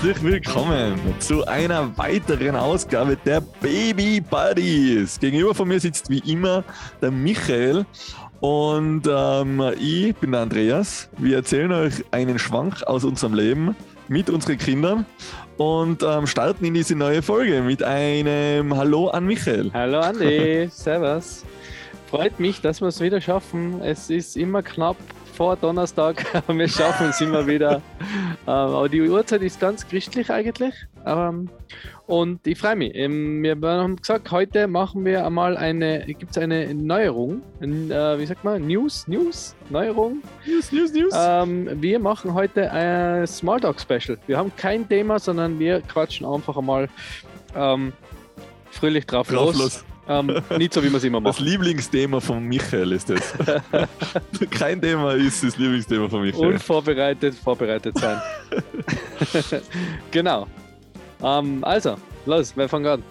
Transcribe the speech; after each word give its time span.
Herzlich 0.00 0.22
willkommen 0.22 0.96
zu 1.18 1.44
einer 1.46 1.98
weiteren 1.98 2.54
Ausgabe 2.54 3.16
der 3.16 3.40
Baby 3.40 4.20
Buddies. 4.20 5.18
Gegenüber 5.18 5.56
von 5.56 5.66
mir 5.66 5.80
sitzt 5.80 6.08
wie 6.08 6.20
immer 6.20 6.62
der 7.02 7.10
Michael 7.10 7.84
und 8.38 9.02
ähm, 9.10 9.60
ich 9.76 10.14
bin 10.14 10.30
der 10.30 10.42
Andreas. 10.42 11.10
Wir 11.18 11.38
erzählen 11.38 11.72
euch 11.72 12.04
einen 12.12 12.38
Schwank 12.38 12.84
aus 12.84 13.02
unserem 13.02 13.34
Leben 13.34 13.74
mit 14.06 14.30
unseren 14.30 14.58
Kindern 14.58 15.04
und 15.56 16.04
ähm, 16.04 16.28
starten 16.28 16.64
in 16.64 16.74
diese 16.74 16.94
neue 16.94 17.20
Folge 17.20 17.60
mit 17.62 17.82
einem 17.82 18.76
Hallo 18.76 19.08
an 19.08 19.26
Michael. 19.26 19.72
Hallo 19.74 19.98
Andi, 19.98 20.68
Servus. 20.70 21.44
Freut 22.08 22.38
mich, 22.38 22.60
dass 22.60 22.80
wir 22.80 22.86
es 22.86 23.00
wieder 23.00 23.20
schaffen. 23.20 23.82
Es 23.82 24.10
ist 24.10 24.36
immer 24.36 24.62
knapp 24.62 24.96
vor 25.38 25.54
Donnerstag. 25.54 26.24
Wir 26.48 26.66
schaffen 26.66 27.10
es 27.10 27.20
immer 27.20 27.46
wieder. 27.46 27.80
Ähm, 28.44 28.48
aber 28.48 28.88
die 28.88 29.02
Uhrzeit 29.02 29.40
ist 29.42 29.60
ganz 29.60 29.86
christlich 29.86 30.28
eigentlich. 30.32 30.74
Ähm, 31.06 31.48
und 32.08 32.44
ich 32.44 32.58
freue 32.58 32.74
mich. 32.74 32.90
Ähm, 32.96 33.44
wir 33.44 33.56
haben 33.62 33.94
gesagt, 33.94 34.32
heute 34.32 34.66
machen 34.66 35.04
wir 35.04 35.24
einmal 35.24 35.56
eine, 35.56 36.04
gibt 36.06 36.32
es 36.32 36.38
eine 36.38 36.74
Neuerung, 36.74 37.42
äh, 37.60 37.66
wie 38.18 38.26
sagt 38.26 38.42
man, 38.42 38.66
News, 38.66 39.06
News, 39.06 39.54
Neuerung. 39.70 40.22
News, 40.44 40.72
News, 40.72 40.92
News. 40.92 41.14
wir 41.14 41.98
machen 42.00 42.34
heute 42.34 42.72
ein 42.72 43.24
Smalltalk 43.24 43.80
Special. 43.80 44.18
Wir 44.26 44.38
haben 44.38 44.50
kein 44.56 44.88
Thema, 44.88 45.20
sondern 45.20 45.56
wir 45.60 45.82
quatschen 45.82 46.26
einfach 46.26 46.56
einmal 46.56 46.88
fröhlich 48.72 49.06
drauf, 49.06 49.28
drauf 49.28 49.54
los. 49.54 49.58
los. 49.58 49.84
Ähm, 50.08 50.42
nicht 50.56 50.72
so, 50.72 50.82
wie 50.82 50.88
man 50.88 50.96
es 50.96 51.04
immer 51.04 51.20
macht. 51.20 51.38
Das 51.38 51.40
Lieblingsthema 51.44 52.20
von 52.20 52.42
Michael 52.44 52.92
ist 52.92 53.10
das. 53.10 53.34
Kein 54.50 54.80
Thema 54.80 55.12
ist 55.12 55.44
das 55.44 55.58
Lieblingsthema 55.58 56.08
von 56.08 56.22
Michael. 56.22 56.52
Unvorbereitet, 56.52 57.34
vorbereitet 57.34 57.98
sein. 57.98 58.20
genau. 60.10 60.46
Ähm, 61.22 61.62
also, 61.62 61.96
los, 62.26 62.52
wer 62.56 62.68
fängt 62.68 62.86
an? 62.86 63.02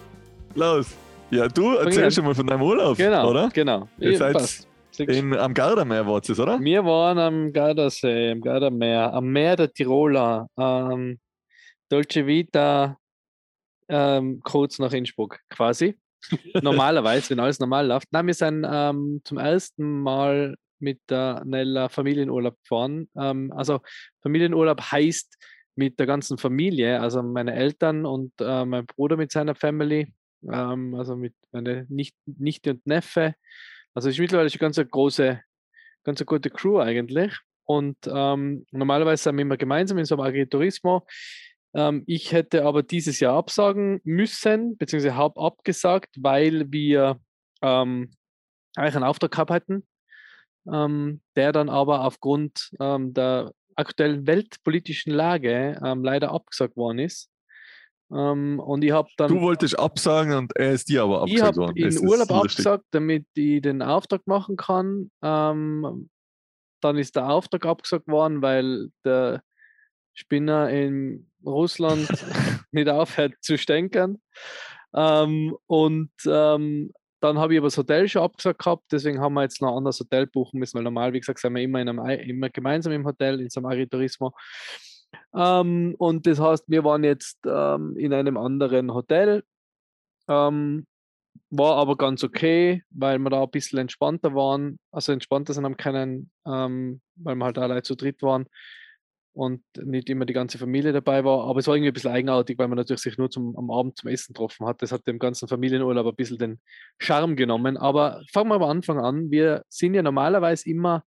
Los. 0.54 0.96
Ja, 1.30 1.46
du 1.46 1.74
erzählst 1.74 2.16
schon 2.16 2.24
mal 2.24 2.34
von 2.34 2.46
deinem 2.46 2.62
Urlaub, 2.62 2.96
genau, 2.96 3.30
oder? 3.30 3.50
Genau, 3.52 3.86
Ihr 3.98 4.16
seid 4.16 4.66
in, 4.98 5.34
am 5.36 5.54
Gardameer, 5.54 6.06
wart 6.06 6.28
es, 6.28 6.40
oder? 6.40 6.58
Wir 6.58 6.84
waren 6.84 7.18
am 7.18 7.52
Gardasee, 7.52 8.32
am 8.32 8.40
Gardameer, 8.40 9.12
am 9.12 9.26
Meer 9.26 9.54
der 9.56 9.72
Tiroler, 9.72 10.48
ähm, 10.58 11.20
Dolce 11.90 12.26
Vita, 12.26 12.96
ähm, 13.88 14.40
kurz 14.42 14.78
nach 14.78 14.92
Innsbruck, 14.92 15.38
quasi. 15.50 15.96
Normalerweise, 16.62 17.30
wenn 17.30 17.40
alles 17.40 17.60
normal 17.60 17.86
läuft. 17.86 18.08
Nein, 18.10 18.26
wir 18.26 18.34
sind 18.34 18.66
ähm, 18.68 19.20
zum 19.24 19.38
ersten 19.38 20.02
Mal 20.02 20.56
mit 20.80 21.00
der 21.08 21.42
Nella 21.44 21.88
Familienurlaub 21.88 22.56
gefahren. 22.62 23.08
Ähm, 23.16 23.52
also 23.52 23.80
Familienurlaub 24.22 24.80
heißt 24.80 25.36
mit 25.74 25.98
der 25.98 26.06
ganzen 26.06 26.38
Familie, 26.38 27.00
also 27.00 27.22
meine 27.22 27.54
Eltern 27.54 28.04
und 28.04 28.32
äh, 28.40 28.64
mein 28.64 28.86
Bruder 28.86 29.16
mit 29.16 29.30
seiner 29.30 29.54
Family, 29.54 30.12
ähm, 30.50 30.94
also 30.94 31.16
mit 31.16 31.34
meiner 31.52 31.84
Nicht 31.88 32.16
Nichte 32.26 32.70
und 32.70 32.86
Neffe. 32.86 33.34
Also 33.94 34.08
ist 34.08 34.18
mittlerweile 34.18 34.50
schon 34.50 34.58
ganz 34.58 34.78
eine 34.78 34.88
große, 34.88 35.40
ganz 36.04 36.20
eine 36.20 36.26
gute 36.26 36.50
Crew 36.50 36.80
eigentlich. 36.80 37.36
Und 37.64 37.96
ähm, 38.06 38.64
normalerweise 38.70 39.24
sind 39.24 39.36
wir 39.36 39.42
immer 39.42 39.56
gemeinsam 39.56 39.98
in 39.98 40.04
so 40.04 40.14
einem 40.14 40.24
Agriturismo. 40.24 41.06
Ähm, 41.74 42.04
ich 42.06 42.32
hätte 42.32 42.64
aber 42.64 42.82
dieses 42.82 43.20
Jahr 43.20 43.36
absagen 43.36 44.00
müssen, 44.04 44.76
beziehungsweise 44.76 45.16
habe 45.16 45.40
abgesagt, 45.40 46.16
weil 46.18 46.70
wir 46.70 47.20
ähm, 47.62 48.10
eigentlich 48.76 48.96
einen 48.96 49.04
Auftrag 49.04 49.32
gehabt 49.32 49.50
hätten, 49.50 49.86
ähm, 50.72 51.20
der 51.36 51.52
dann 51.52 51.68
aber 51.68 52.04
aufgrund 52.04 52.70
ähm, 52.80 53.12
der 53.12 53.52
aktuellen 53.76 54.26
weltpolitischen 54.26 55.12
Lage 55.12 55.78
ähm, 55.84 56.02
leider 56.02 56.32
abgesagt 56.32 56.76
worden 56.76 57.00
ist. 57.00 57.30
Ähm, 58.10 58.58
und 58.58 58.82
ich 58.82 58.92
habe 58.92 59.10
dann. 59.18 59.28
Du 59.28 59.40
wolltest 59.40 59.78
absagen 59.78 60.32
und 60.34 60.56
er 60.56 60.72
ist 60.72 60.88
dir 60.88 61.02
aber 61.02 61.22
abgesagt 61.22 61.56
worden. 61.58 61.76
Ich 61.76 61.84
habe 61.84 61.94
in 61.94 62.08
Urlaub 62.08 62.30
abgesagt, 62.30 62.84
damit 62.92 63.26
ich 63.34 63.60
den 63.60 63.82
Auftrag 63.82 64.26
machen 64.26 64.56
kann. 64.56 65.10
dann 65.20 66.96
ist 66.96 67.16
der 67.16 67.28
Auftrag 67.28 67.66
abgesagt 67.66 68.06
worden, 68.06 68.40
weil 68.40 68.90
der 69.04 69.42
Spinner 70.18 70.68
in 70.68 71.30
Russland 71.46 72.08
nicht 72.72 72.88
aufhört 72.88 73.34
zu 73.40 73.56
stänkern. 73.56 74.20
Ähm, 74.92 75.56
und 75.66 76.10
ähm, 76.26 76.92
dann 77.20 77.38
habe 77.38 77.54
ich 77.54 77.58
aber 77.58 77.68
das 77.68 77.78
Hotel 77.78 78.08
schon 78.08 78.22
abgesagt 78.22 78.58
gehabt, 78.58 78.84
deswegen 78.90 79.20
haben 79.20 79.34
wir 79.34 79.42
jetzt 79.42 79.62
noch 79.62 79.70
ein 79.70 79.78
anderes 79.78 80.00
Hotel 80.00 80.26
buchen 80.26 80.58
müssen, 80.58 80.76
weil 80.76 80.84
normal, 80.84 81.12
wie 81.12 81.20
gesagt, 81.20 81.38
sind 81.38 81.54
wir 81.54 81.62
immer, 81.62 81.80
in 81.80 81.88
einem, 81.88 82.20
immer 82.20 82.48
gemeinsam 82.50 82.92
im 82.92 83.06
Hotel, 83.06 83.40
in 83.40 83.48
so 83.48 83.60
einem 83.60 83.66
Agriturismo. 83.66 84.32
Ähm, 85.34 85.94
und 85.98 86.26
das 86.26 86.40
heißt, 86.40 86.64
wir 86.66 86.82
waren 86.82 87.04
jetzt 87.04 87.38
ähm, 87.46 87.96
in 87.96 88.12
einem 88.12 88.36
anderen 88.36 88.92
Hotel. 88.92 89.44
Ähm, 90.28 90.86
war 91.50 91.76
aber 91.76 91.96
ganz 91.96 92.24
okay, 92.24 92.82
weil 92.90 93.18
wir 93.18 93.30
da 93.30 93.42
ein 93.42 93.50
bisschen 93.50 93.78
entspannter 93.78 94.34
waren, 94.34 94.78
also 94.90 95.12
entspannter 95.12 95.54
sind 95.54 95.64
haben 95.64 95.76
können, 95.76 96.30
ähm, 96.44 97.00
weil 97.14 97.36
wir 97.36 97.44
halt 97.44 97.58
alle 97.58 97.82
zu 97.82 97.94
dritt 97.94 98.20
waren 98.22 98.46
und 99.38 99.62
nicht 99.84 100.10
immer 100.10 100.26
die 100.26 100.32
ganze 100.32 100.58
Familie 100.58 100.92
dabei 100.92 101.24
war. 101.24 101.44
Aber 101.44 101.60
es 101.60 101.68
war 101.68 101.76
irgendwie 101.76 101.90
ein 101.90 101.94
bisschen 101.94 102.10
eigenartig, 102.10 102.58
weil 102.58 102.66
man 102.66 102.76
natürlich 102.76 103.02
sich 103.02 103.18
nur 103.18 103.30
zum, 103.30 103.56
am 103.56 103.70
Abend 103.70 103.96
zum 103.96 104.10
Essen 104.10 104.32
getroffen 104.32 104.66
hat. 104.66 104.82
Das 104.82 104.90
hat 104.90 105.06
dem 105.06 105.20
ganzen 105.20 105.46
Familienurlaub 105.46 106.06
ein 106.06 106.16
bisschen 106.16 106.38
den 106.38 106.60
Charme 106.98 107.36
genommen. 107.36 107.76
Aber 107.76 108.22
fangen 108.32 108.50
wir 108.50 108.56
am 108.56 108.64
Anfang 108.64 108.98
an. 108.98 109.30
Wir 109.30 109.64
sind 109.68 109.94
ja 109.94 110.02
normalerweise 110.02 110.68
immer 110.68 111.04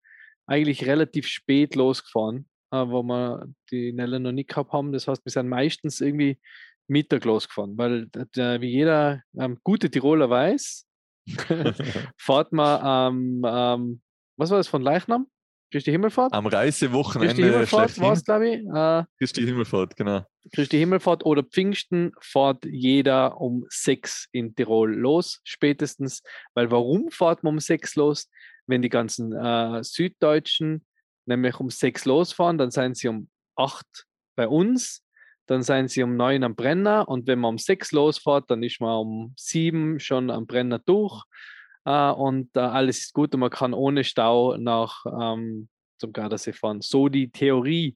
eigentlich 0.46 0.86
relativ 0.86 1.26
spät 1.26 1.74
losgefahren, 1.74 2.48
äh, 2.72 2.78
wo 2.78 3.02
wir 3.02 3.48
die 3.72 3.94
Nelle 3.94 4.20
noch 4.20 4.32
nicht 4.32 4.50
gehabt 4.50 4.74
haben. 4.74 4.92
Das 4.92 5.08
heißt, 5.08 5.26
wir 5.26 5.32
sind 5.32 5.50
meistens 5.50 6.00
irgendwie 6.00 6.40
Mittag 6.88 7.26
losgefahren, 7.26 7.78
weil 7.80 8.10
äh, 8.16 8.62
wie 8.62 8.70
jeder 8.70 9.24
ähm, 9.40 9.58
gute 9.64 9.90
Tiroler 9.90 10.30
weiß, 10.30 10.88
fahrt 12.18 12.52
man 12.52 13.14
ähm, 13.14 13.44
ähm, 13.46 14.02
was 14.38 14.52
war 14.52 14.58
das 14.58 14.68
von 14.68 14.84
Leichnam? 14.84 15.28
Christi 15.72 15.92
Himmelfahrt? 15.92 16.34
Am 16.34 16.48
Reisewochenende. 16.48 17.34
Christi 17.34 17.44
Himmelfahrt 17.44 18.00
war 18.00 18.14
es, 18.14 18.26
glaube 18.26 18.50
ich. 18.50 18.66
Äh, 18.66 19.04
Christi 19.20 19.46
Himmelfahrt, 19.46 19.96
genau. 19.96 20.26
Christi 20.54 20.78
Himmelfahrt 20.80 21.26
oder 21.26 21.44
Pfingsten 21.44 22.12
fährt 22.22 22.66
jeder 22.66 23.40
um 23.40 23.66
sechs 23.70 24.28
in 24.32 24.56
Tirol 24.56 24.96
los, 24.96 25.42
spätestens. 25.44 26.24
Weil 26.56 26.72
warum 26.72 27.10
fährt 27.12 27.44
man 27.44 27.56
um 27.56 27.60
sechs 27.60 27.96
los? 27.96 28.30
Wenn 28.66 28.82
die 28.82 28.90
ganzen 28.90 29.34
äh, 29.34 29.84
Süddeutschen 29.84 30.86
nämlich 31.26 31.60
um 31.60 31.70
sechs 31.70 32.06
losfahren, 32.06 32.58
dann 32.58 32.72
seien 32.72 32.96
sie 32.96 33.08
um 33.08 33.30
acht 33.56 34.06
bei 34.36 34.48
uns, 34.48 35.04
dann 35.46 35.62
seien 35.62 35.88
sie 35.88 36.04
um 36.04 36.16
neun 36.16 36.44
am 36.44 36.56
Brenner 36.56 37.08
und 37.08 37.28
wenn 37.28 37.40
man 37.40 37.50
um 37.50 37.58
sechs 37.58 37.92
losfährt, 37.92 38.50
dann 38.50 38.64
ist 38.64 38.82
man 38.82 38.98
um 38.98 39.34
sieben 39.38 40.00
schon 40.00 40.30
am 40.32 40.48
Brenner 40.48 40.80
durch 40.80 41.24
äh, 41.86 42.12
und 42.12 42.56
äh, 42.56 42.60
alles 42.60 43.00
ist 43.00 43.14
gut 43.14 43.34
und 43.34 43.42
man 43.42 43.50
kann 43.50 43.74
ohne 43.74 44.04
Stau 44.04 44.58
nach 44.58 45.06
ähm, 45.06 45.70
zum 45.98 46.14
Gardasee 46.14 46.54
fahren. 46.54 46.82
So 46.82 47.10
die 47.10 47.30
Theorie. 47.30 47.96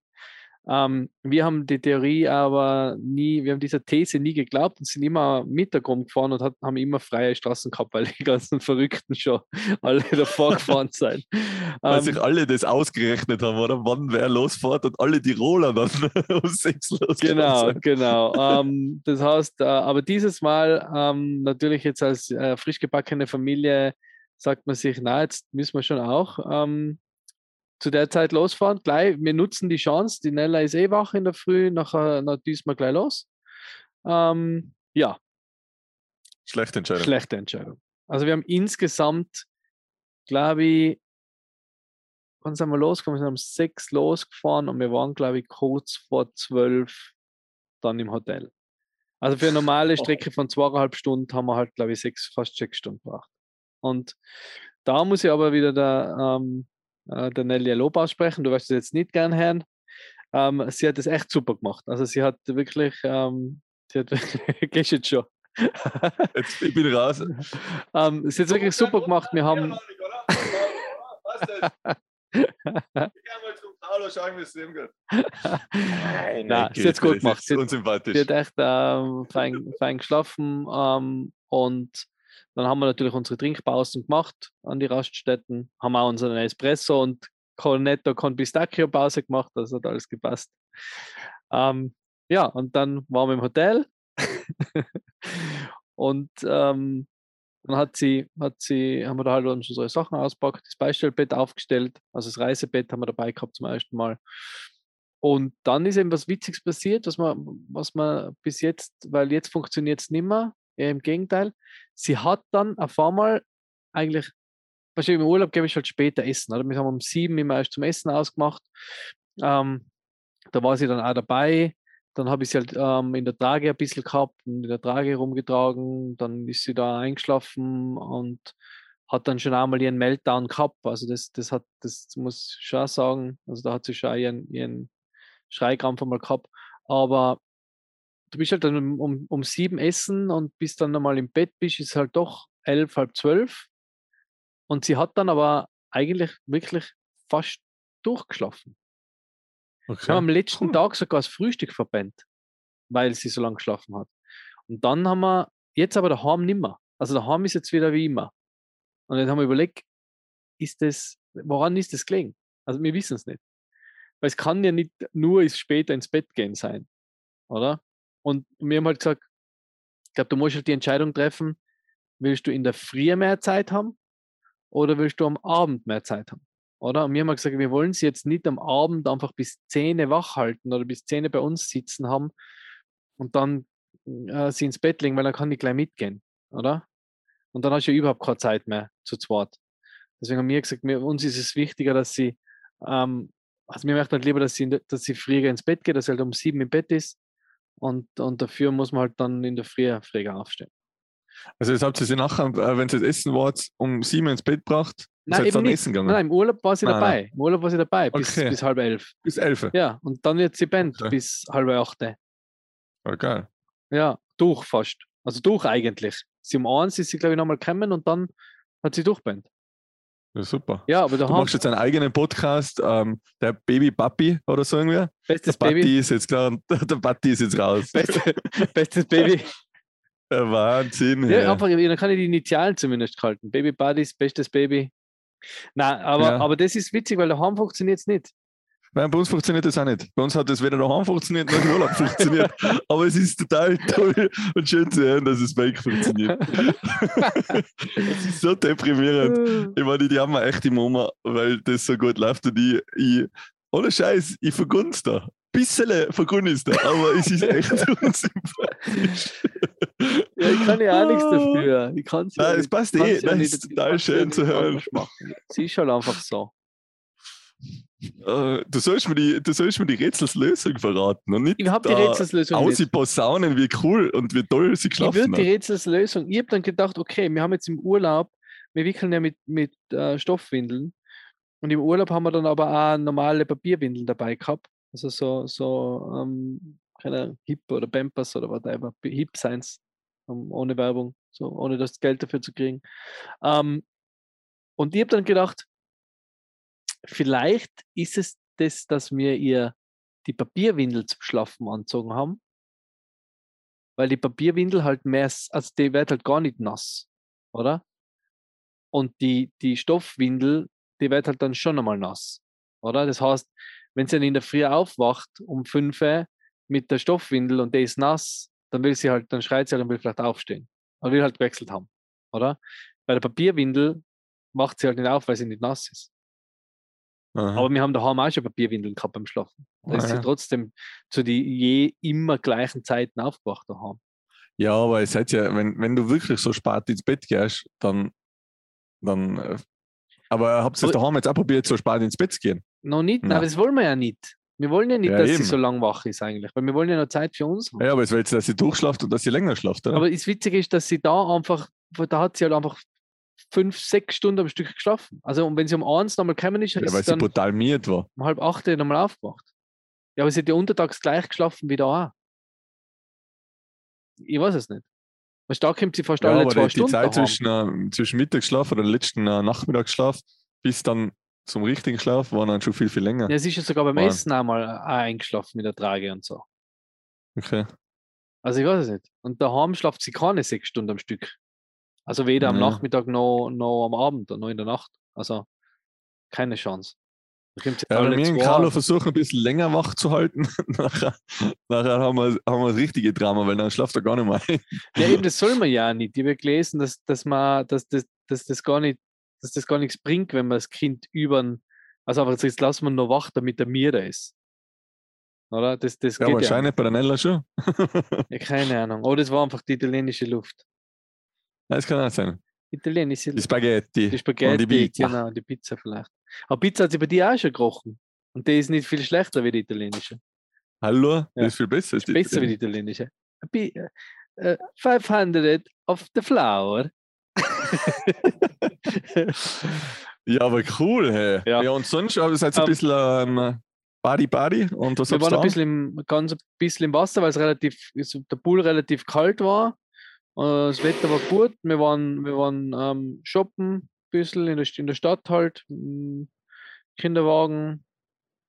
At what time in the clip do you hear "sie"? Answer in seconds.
60.69-60.88, 62.05-62.23, 63.91-64.00, 68.29-68.41, 77.44-77.56, 77.56-78.19, 97.95-98.27, 98.59-99.06, 111.93-112.17, 120.77-120.87, 122.49-122.59, 126.63-126.73, 133.85-133.93, 144.85-144.97, 153.13-153.30, 177.93-178.05, 184.51-184.65, 192.13-192.37, 194.55-194.69, 195.03-195.15, 196.05-196.11, 202.05-202.15, 202.89-202.99, 206.75-206.85, 207.69-207.77, 210.55-210.65, 216.41-216.57, 217.11-217.17, 218.95-219.03, 265.51-265.66, 274.75-274.89, 314.07-314.18, 318.95-319.10, 319.68-319.76, 324.80-324.88, 325.36-325.45, 330.07-330.21, 345.37-345.44, 348.45-348.56, 349.23-349.31, 350.87-350.99, 352.37-352.45, 355.68-355.76, 357.04-357.16, 360.31-360.40, 365.95-366.04, 380.02-380.12, 416.92-416.97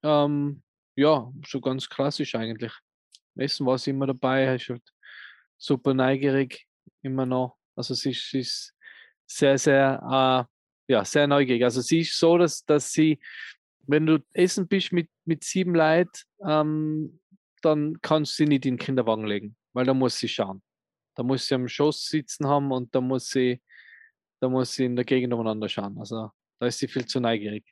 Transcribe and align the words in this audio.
Ähm, 0.03 0.63
ja, 0.97 1.33
schon 1.47 1.61
ganz 1.63 1.89
klassisch 1.89 2.35
eigentlich. 2.35 2.73
Essen 3.37 3.67
war 3.67 3.75
es 3.77 3.87
immer 3.87 4.07
dabei. 4.07 4.55
Ist 4.55 4.69
halt 4.69 4.83
super 5.59 5.95
neugierig, 5.95 6.67
immer 7.03 7.27
noch. 7.27 7.57
Also 7.77 7.95
sie 7.95 8.11
ist, 8.11 8.31
sie 8.31 8.41
ist 8.41 8.75
sehr, 9.27 9.59
sehr, 9.59 10.47
äh, 10.89 10.93
ja, 10.93 11.05
sehr 11.05 11.27
neugierig. 11.27 11.65
Also 11.65 11.81
sie 11.81 12.01
ist 12.01 12.19
so, 12.19 12.37
dass, 12.39 12.65
dass 12.65 12.93
sie, 12.93 13.19
wenn 13.87 14.07
du 14.07 14.19
essen 14.35 14.69
bist 14.69 14.93
mit, 14.93 15.09
mit 15.25 15.43
sieben 15.45 15.75
Leuten, 15.75 16.11
ähm, 16.47 17.21
dann 17.63 17.99
kannst 18.03 18.33
du 18.39 18.45
sie 18.45 18.49
nicht 18.49 18.67
in 18.67 18.75
den 18.75 18.79
Kinderwagen 18.79 19.27
legen, 19.27 19.57
weil 19.73 19.87
da 19.87 19.95
muss 19.95 20.19
sie 20.19 20.29
schauen. 20.29 20.63
Da 21.15 21.23
muss 21.23 21.47
sie 21.47 21.55
am 21.55 21.69
Schoß 21.69 22.07
sitzen 22.07 22.47
haben 22.47 22.73
und 22.73 22.95
da 22.95 23.01
muss 23.01 23.29
sie, 23.29 23.63
da 24.41 24.49
muss 24.49 24.73
sie 24.73 24.87
in 24.87 24.97
der 24.97 25.05
Gegend 25.05 25.33
umeinander 25.33 25.69
schauen. 25.69 25.99
Also 25.99 26.31
da 26.61 26.67
ist 26.67 26.79
sie 26.79 26.89
viel 26.89 27.07
zu 27.07 27.21
neugierig. 27.21 27.65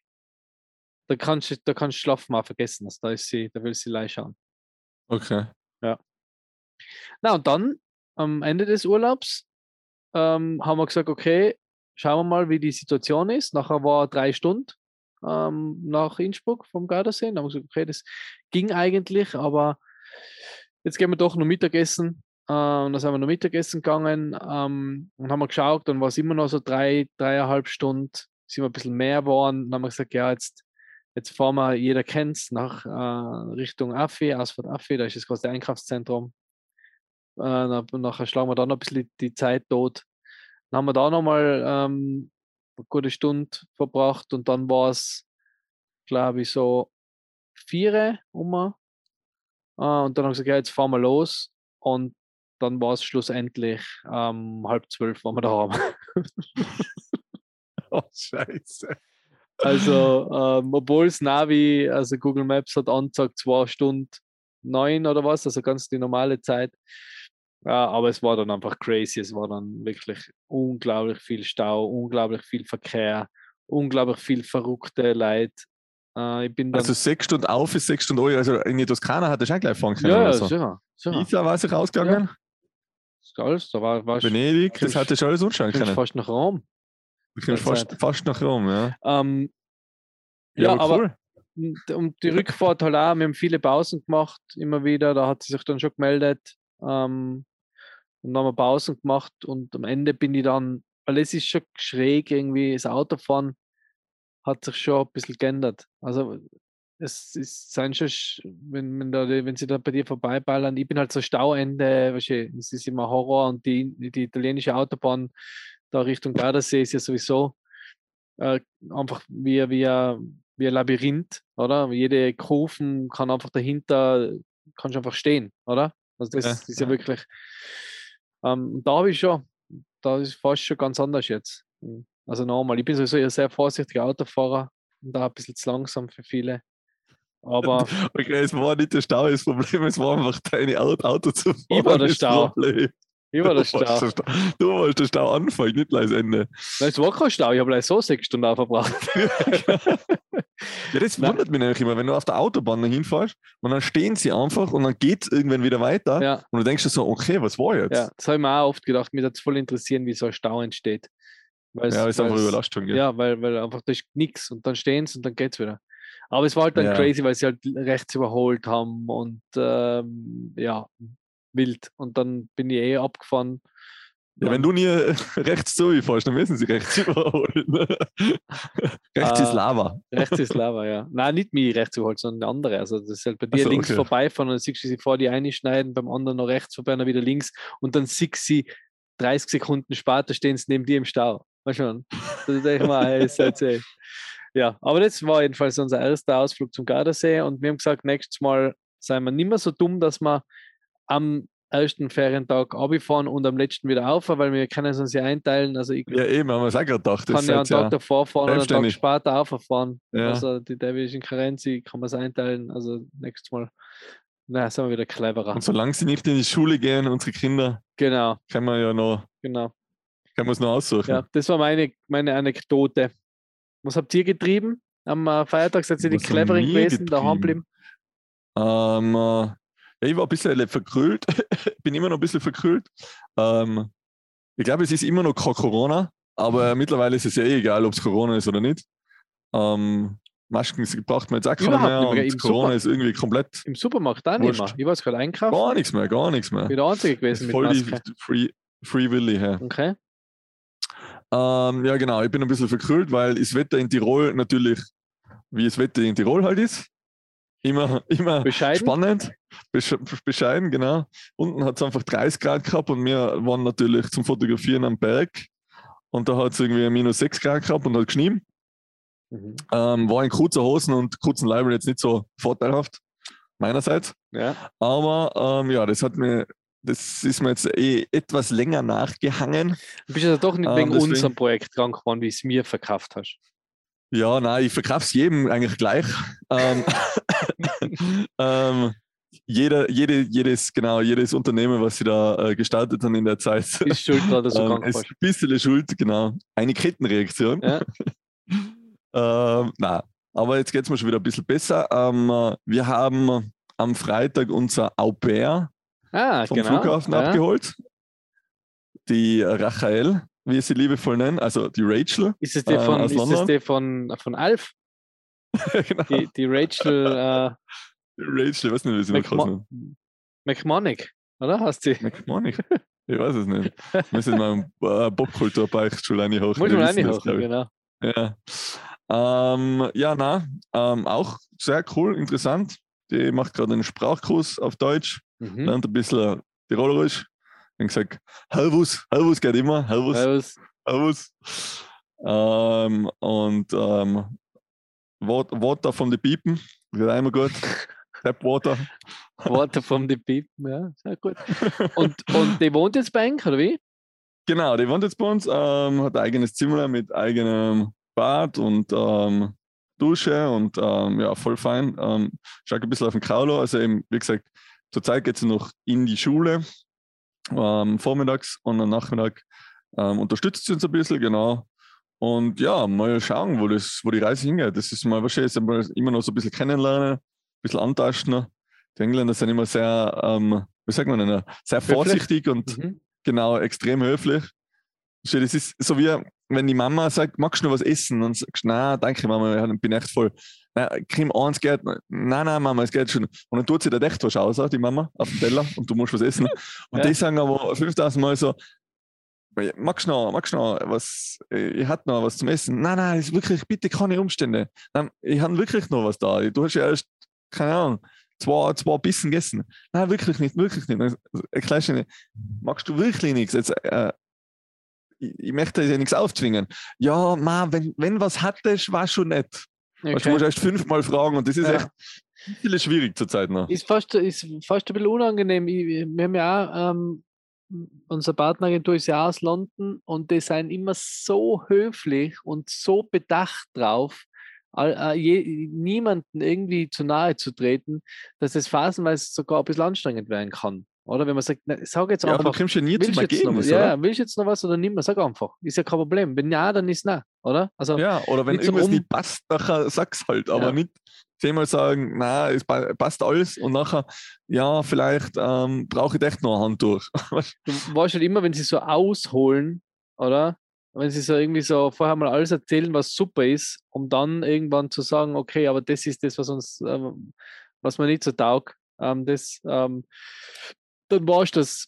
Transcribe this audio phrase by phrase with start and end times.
[1.08, 2.87] Da kannst du, da kannst Schlafen mal vergessen.
[2.87, 4.37] Also, da ist sie, da will sie leicht schauen.
[5.08, 5.46] Okay.
[7.20, 7.76] Na und dann
[8.16, 9.46] am Ende des Urlaubs
[10.14, 11.56] ähm, haben wir gesagt, okay,
[11.94, 13.54] schauen wir mal, wie die Situation ist.
[13.54, 14.66] Nachher war drei Stunden
[15.26, 17.26] ähm, nach Innsbruck vom Gardasee.
[17.26, 18.04] Dann haben wir gesagt, okay, das
[18.50, 19.78] ging eigentlich, aber
[20.84, 22.22] jetzt gehen wir doch noch Mittagessen.
[22.49, 26.18] Äh, und dann sind wir noch Mittagessen gegangen ähm, und haben geschaut, dann war es
[26.18, 28.11] immer noch so drei, dreieinhalb Stunden,
[28.46, 29.70] sind wir ein bisschen mehr geworden.
[29.70, 30.64] Dann haben wir gesagt, ja, jetzt,
[31.14, 35.26] jetzt fahren wir, jeder kennt es, nach äh, Richtung Affi, Asphalt Affi, da ist das
[35.26, 36.32] große Einkaufszentrum.
[37.38, 40.02] Äh, na- nachher schlagen wir da noch ein bisschen die Zeit tot.
[40.70, 42.30] Dann haben wir da nochmal ähm,
[42.76, 45.26] eine gute Stunde verbracht und dann war es,
[46.06, 46.90] glaube ich, so
[47.54, 48.54] vier um.
[48.54, 48.72] Äh, und
[49.76, 51.50] dann haben wir gesagt, ja, jetzt fahren wir los.
[51.78, 52.14] Und
[52.62, 55.78] dann war es schlussendlich ähm, halb zwölf, waren wir da haben.
[57.95, 58.88] Oh, scheiße.
[59.59, 64.09] Also, ähm, obwohl es Navi, also Google Maps hat angezeigt, zwei Stunden
[64.62, 66.73] neun oder was, also ganz die normale Zeit.
[67.64, 69.21] Ja, aber es war dann einfach crazy.
[69.21, 73.28] Es war dann wirklich unglaublich viel Stau, unglaublich viel Verkehr,
[73.66, 75.52] unglaublich viel verrückte Leute.
[76.16, 76.75] Äh, ich bin.
[76.75, 78.37] Also sechs Stunden auf ist sechs Stunden ein.
[78.37, 80.12] Also in die Toskana hat er schon gleich fahren können.
[80.12, 80.47] ja, oder ja, so.
[80.47, 80.81] sicher.
[80.97, 81.19] sicher.
[81.19, 82.31] Pisa war sich rausgegangen.
[83.37, 85.95] Alles, da war, war Venedig, das Fünf- hatte schon alles anschauen können.
[85.95, 86.62] fast nach Rom.
[87.35, 88.95] Du kommst fast, fast nach Rom, ja.
[89.05, 89.53] Ähm,
[90.57, 91.17] Ja, ja, aber aber cool.
[91.55, 95.43] Und und die Rückfahrt halt auch, wir haben viele Pausen gemacht, immer wieder, da hat
[95.43, 96.57] sie sich dann schon gemeldet.
[96.81, 97.45] Ähm,
[98.23, 101.47] und dann haben wir Pausen gemacht und am Ende bin ich dann, weil es ist
[101.47, 103.57] schon schräg irgendwie, das Autofahren
[104.47, 105.87] hat sich schon ein bisschen geändert.
[106.01, 106.39] Also
[107.02, 110.87] es ist sein schon, sch- wenn, wenn, da, wenn sie da bei dir vorbeiballern, ich
[110.87, 115.30] bin halt so Stauende, weißt du, es ist immer Horror und die, die italienische Autobahn
[115.90, 117.54] da Richtung Gardasee ist ja sowieso
[118.38, 121.90] äh, einfach wie, wie, ein- wie ein Labyrinth, oder?
[121.92, 124.32] Jede Kurven kann einfach dahinter,
[124.76, 125.92] kannst einfach stehen, oder?
[126.18, 126.90] Also das Ja, ist ja ja.
[126.90, 127.25] wirklich,
[128.44, 129.47] ähm, da habe ich schon,
[130.02, 131.64] da ist fast schon ganz anders jetzt.
[132.26, 134.71] Also normal, ich bin sowieso ein sehr vorsichtiger Autofahrer
[135.02, 136.62] und da ein bisschen zu langsam für viele.
[137.42, 141.30] Aber Okay, es war nicht der Stau, das Problem, es war einfach deine Auto, Auto
[141.32, 141.64] zu fahren.
[141.68, 142.52] Ich war der das Stau.
[143.34, 143.78] Über der warst Stau.
[144.00, 144.25] der Stau.
[144.58, 146.49] Du wolltest der Stau anfangen, nicht gleich das Ende.
[146.80, 148.92] Nein, es war kein Stau, ich habe gleich so sechs Stunden verbracht.
[150.92, 151.30] Ja, das Nein.
[151.30, 154.30] wundert mich nämlich immer, wenn du auf der Autobahn dahin fährst und dann stehen sie
[154.30, 157.40] einfach und dann geht es irgendwann wieder weiter ja, und du denkst dir so, okay,
[157.42, 157.96] was war jetzt?
[157.96, 160.26] ja, das habe ich mir auch oft gedacht, mir würde es voll interessieren, wie so
[160.26, 161.08] ein Stau entsteht.
[161.72, 162.87] Weil's- Ja, ist einfach Überlastung.
[162.87, 162.94] Ja.
[162.94, 165.80] Ja, weil, weil einfach da ist nichts und dann stehen sie und dann geht's wieder.
[166.33, 166.95] Aber es war halt dann Ja.
[166.95, 170.87] crazy, weil sie halt rechts überholt haben und ähm, ja,
[171.53, 171.91] wild.
[171.97, 173.61] Und dann bin ich eh abgefahren.
[174.41, 174.87] Ja, wenn du nie
[175.37, 177.87] rechts zu fährst, dann müssen sie rechts überholen.
[179.17, 179.53] rechts ist Ah.
[179.53, 180.01] Lava.
[180.11, 181.07] Rechts ist Lava, ja.
[181.11, 182.79] Nein, nicht mich rechts überholt, sondern andere.
[182.79, 183.97] Also das ist halt bei dir so, links okay.
[183.97, 187.07] vorbeifahren und dann siehst du sie vor die einschneiden, beim anderen noch rechts vorbei dann
[187.07, 188.71] wieder links und dann siehst du sie
[189.19, 191.45] 30 Sekunden später stehen sie neben dir im Stau.
[191.65, 192.07] Mal schon.
[192.47, 193.81] Da denke ich mir, ey, ist ey.
[194.54, 198.40] Ja, aber das war jedenfalls unser erster Ausflug zum Gardasee und wir haben gesagt, nächstes
[198.40, 200.44] Mal seien wir nicht mehr so dumm, dass wir
[201.06, 205.25] am ersten Ferientag abfahren und am letzten wieder auf, weil wir können es uns ja
[205.25, 205.76] einteilen.
[205.78, 207.26] Also ich Ja, eben, haben wir es auch gerade gedacht.
[207.26, 210.00] kann Das ja einen Tag davor fahren und einen Tag später auffahren.
[210.12, 210.28] Ja.
[210.28, 212.71] Also die Davidischen Karenzi kann man es einteilen.
[212.71, 213.71] Also nächstes Mal,
[214.49, 215.54] na, sind wir wieder cleverer.
[215.54, 219.25] Und solange sie nicht in die Schule gehen, unsere Kinder, Genau, können wir ja noch,
[219.40, 219.73] genau.
[220.37, 221.11] können wir es noch aussuchen.
[221.11, 223.12] Ja, das war meine, meine Anekdote.
[223.83, 224.81] Was habt ihr getrieben?
[225.05, 227.67] Am äh, Feiertag seid ihr die wir gewesen, daheim bleiben?
[228.57, 229.57] Ähm, äh, ja,
[230.09, 231.25] ich war ein bisschen verkühlt,
[231.83, 232.87] bin immer noch ein bisschen verkühlt.
[233.37, 233.91] Ähm,
[234.57, 237.85] ich glaube, es ist immer noch kein Corona, aber mittlerweile ist es ja eh egal,
[237.85, 238.85] ob es Corona ist oder nicht.
[239.55, 243.62] Ähm, Masken braucht man jetzt auch keine mehr mehr, und Corona Super- ist irgendwie komplett
[243.65, 244.75] Im Supermarkt auch nicht mehr.
[244.77, 245.53] Ich war gerade einkaufen.
[245.53, 246.67] gar nichts mehr, gar nichts mehr.
[246.67, 248.12] bin der Einzige gewesen mit Voll die Maske.
[248.19, 248.49] Free,
[248.85, 249.59] Free Willy her.
[249.62, 249.95] Okay.
[251.33, 252.23] Ähm, ja, genau.
[252.23, 254.81] Ich bin ein bisschen verkühlt, weil das Wetter in Tirol natürlich,
[255.51, 256.89] wie das Wetter in Tirol halt ist,
[257.62, 258.81] immer, immer Bescheiden.
[258.81, 259.33] spannend,
[259.73, 261.07] besch bescheiden, genau.
[261.37, 265.47] Unten hat es einfach 30 Grad gehabt und wir waren natürlich zum Fotografieren am Berg
[266.11, 268.45] und da hat es irgendwie minus 6 Grad gehabt und hat geschnien.
[269.31, 269.57] Mhm.
[269.73, 272.99] Ähm, war in kurzer Hosen und kurzen Leibern jetzt nicht so vorteilhaft,
[273.59, 274.12] meinerseits.
[274.33, 274.55] Ja.
[274.79, 276.47] Aber ähm, ja, das hat mir,
[276.83, 279.77] das ist mir jetzt eh etwas länger nachgehangen.
[280.07, 282.65] Du bist ja doch nicht Ähm, wegen deswegen- unserem Projekt krank geworden, wie es mir
[282.65, 283.39] verkauft hast.
[284.15, 286.07] Ja, nein, ich verkaufe es jedem eigentlich gleich.
[286.51, 286.85] ähm,
[288.39, 288.95] ähm,
[289.47, 293.65] jeder, jede, jedes, genau, jedes Unternehmen, was sie da äh, gestartet haben in der Zeit,
[293.81, 296.33] Ist schuld gerade, dass du ähm, krank ist ein bisschen schuld, genau.
[296.55, 297.62] Eine Kettenreaktion.
[297.62, 297.81] Ja.
[299.15, 300.01] ähm, nein,
[300.35, 301.87] aber jetzt geht es mir schon wieder ein bisschen besser.
[301.91, 305.71] Ähm, äh, wir haben am Freitag unser Au pair
[306.12, 306.68] Ah, vom genau.
[306.68, 307.20] Flughafen ja.
[307.20, 307.75] abgeholt.
[309.09, 312.35] Die Rachel, wie sie liebevoll nennen, also die Rachel.
[312.38, 314.72] Ist es die äh, von, aus ist es die von, von Alf?
[315.88, 316.05] genau.
[316.05, 317.51] Die, die Rachel äh,
[318.18, 319.96] Rachel, ich weiß nicht, wie sie heißen.
[320.44, 321.61] McMonic, oder?
[321.61, 321.94] Hast du?
[322.01, 322.59] McMonic?
[323.07, 323.72] Ich weiß es nicht.
[323.92, 326.62] Wir müssen mal im äh, Popkultur-Beichtstuhl reinhochen.
[326.62, 327.66] Muss man reinhochen, genau.
[328.01, 328.37] Ja,
[329.11, 332.79] ähm, ja na, ähm, auch sehr cool, interessant.
[333.11, 335.64] Die macht gerade einen Sprachkurs auf Deutsch, Mhm.
[335.64, 337.26] lernt ein bisschen Tirolerisch.
[337.78, 338.18] Ich gesagt,
[338.50, 340.55] Helvus, Helvus geht immer, Helvus, Servus.
[340.87, 341.33] Helvus.
[342.24, 344.38] Ähm, und ähm,
[345.20, 346.61] Wat- Water von den Piepen,
[346.92, 347.50] geht immer gut.
[348.22, 348.76] Tap Water.
[349.44, 351.37] Worte von den Piepen, ja, sehr gut.
[351.96, 353.81] Und, und die wohnt jetzt bei Enk, oder wie?
[354.46, 358.92] Genau, die wohnt jetzt bei uns, ähm, hat ein eigenes Zimmer mit eigenem Bad und
[358.92, 359.55] ähm,
[359.98, 361.96] Dusche und ähm, ja, voll fein.
[361.98, 362.31] Ähm,
[362.64, 363.59] schaut ein bisschen auf den Kaulo.
[363.61, 364.46] Also eben, wie gesagt,
[364.92, 366.64] zurzeit geht sie noch in die Schule
[367.50, 369.42] ähm, vormittags und am Nachmittag
[369.98, 371.66] ähm, unterstützt sie uns ein bisschen, genau.
[372.18, 374.76] Und ja, mal schauen, wo, das, wo die Reise hingeht.
[374.76, 377.20] Das ist mal wahrscheinlich immer noch so ein bisschen kennenlernen, ein
[377.62, 378.46] bisschen antasten.
[378.96, 381.94] Die Engländer sind immer sehr, ähm, wie sagt man denn, sehr Höflich.
[381.94, 383.00] vorsichtig und Mhm.
[383.24, 384.44] genau, extrem höflich.
[385.24, 386.16] Das ist so wie,
[386.48, 388.20] wenn die Mama sagt, magst du noch was essen?
[388.20, 390.33] Dann sagst du, nein, danke Mama, ich bin echt voll.
[390.74, 393.24] Nein, Creme eins geht, nein, nein, Mama, es geht schon.
[393.24, 395.94] Und dann tut sie da echt was aus, die Mama, auf den Teller und du
[395.94, 396.48] musst was essen.
[396.90, 397.06] Und Ja.
[397.06, 398.54] die sagen aber 5000 Mal so,
[399.76, 402.80] magst du noch, magst du noch was, ich hatte noch was zum Essen.
[402.80, 404.70] Nein, nein, ist wirklich, bitte keine Umstände.
[404.94, 406.40] Nein, ich habe wirklich noch was da.
[406.50, 407.06] Du hast ja erst,
[407.50, 408.06] keine Ahnung,
[408.38, 409.64] zwei, zwei Bissen gegessen.
[409.92, 411.16] Nein, wirklich nicht, wirklich nicht.
[411.50, 412.06] Erklärst du
[412.62, 413.52] magst du wirklich nichts?
[413.52, 414.12] Jetzt, äh,
[415.18, 416.66] ich, ich möchte dir nichts aufzwingen.
[416.98, 419.66] Ja, ma, wenn, wenn was hattest, war schon nett.
[420.03, 420.31] Weißt, du Okay.
[420.31, 421.75] musst erst fünfmal fragen und das ist Ja.
[421.75, 421.88] echt
[422.61, 423.69] viel schwierig zurzeit noch.
[423.69, 425.69] Ist fast, ist fast ein bisschen unangenehm.
[425.69, 427.25] Ich, wir haben ja auch, ähm,
[428.09, 433.69] unsere Partneragentur ist ja aus London und die sind immer so höflich und so bedacht
[433.75, 434.25] drauf,
[434.73, 438.03] all, äh, je, niemanden irgendwie zu nahe zu treten,
[438.41, 440.87] dass es phasenweise sogar ein bisschen anstrengend werden kann.
[441.05, 443.09] Oder wenn man sagt, na, sag jetzt Ja, aber du einfach, kommst ja nie zum
[443.09, 445.03] jetzt noch, Ergebnis, ja, willst du jetzt noch was oder nicht mehr?
[445.03, 445.55] Sag einfach.
[445.61, 446.37] Ist ja kein Problem.
[446.37, 447.71] Wenn ja, dann ist nein, oder?
[447.77, 450.49] Also, Ja, oder wenn so irgendwas rum- nicht passt, nachher sag's halt.
[450.49, 450.73] Aber Ja.
[450.73, 450.91] nicht
[451.41, 454.07] zehnmal sagen, na, es pa- passt alles und nachher,
[454.47, 457.05] ja, vielleicht ähm, brauche ich echt noch ein Handtuch.
[457.31, 459.83] Weißt du weißt halt immer, wenn sie so ausholen,
[460.17, 460.57] oder?
[460.95, 464.91] Wenn sie so irgendwie so vorher mal alles erzählen, was super ist, um dann irgendwann
[464.91, 467.33] zu sagen, okay, aber das ist das, was uns, ähm,
[467.81, 470.05] was mir nicht so taugt, ähm, das, ähm,
[471.12, 471.87] dann weißt du, dass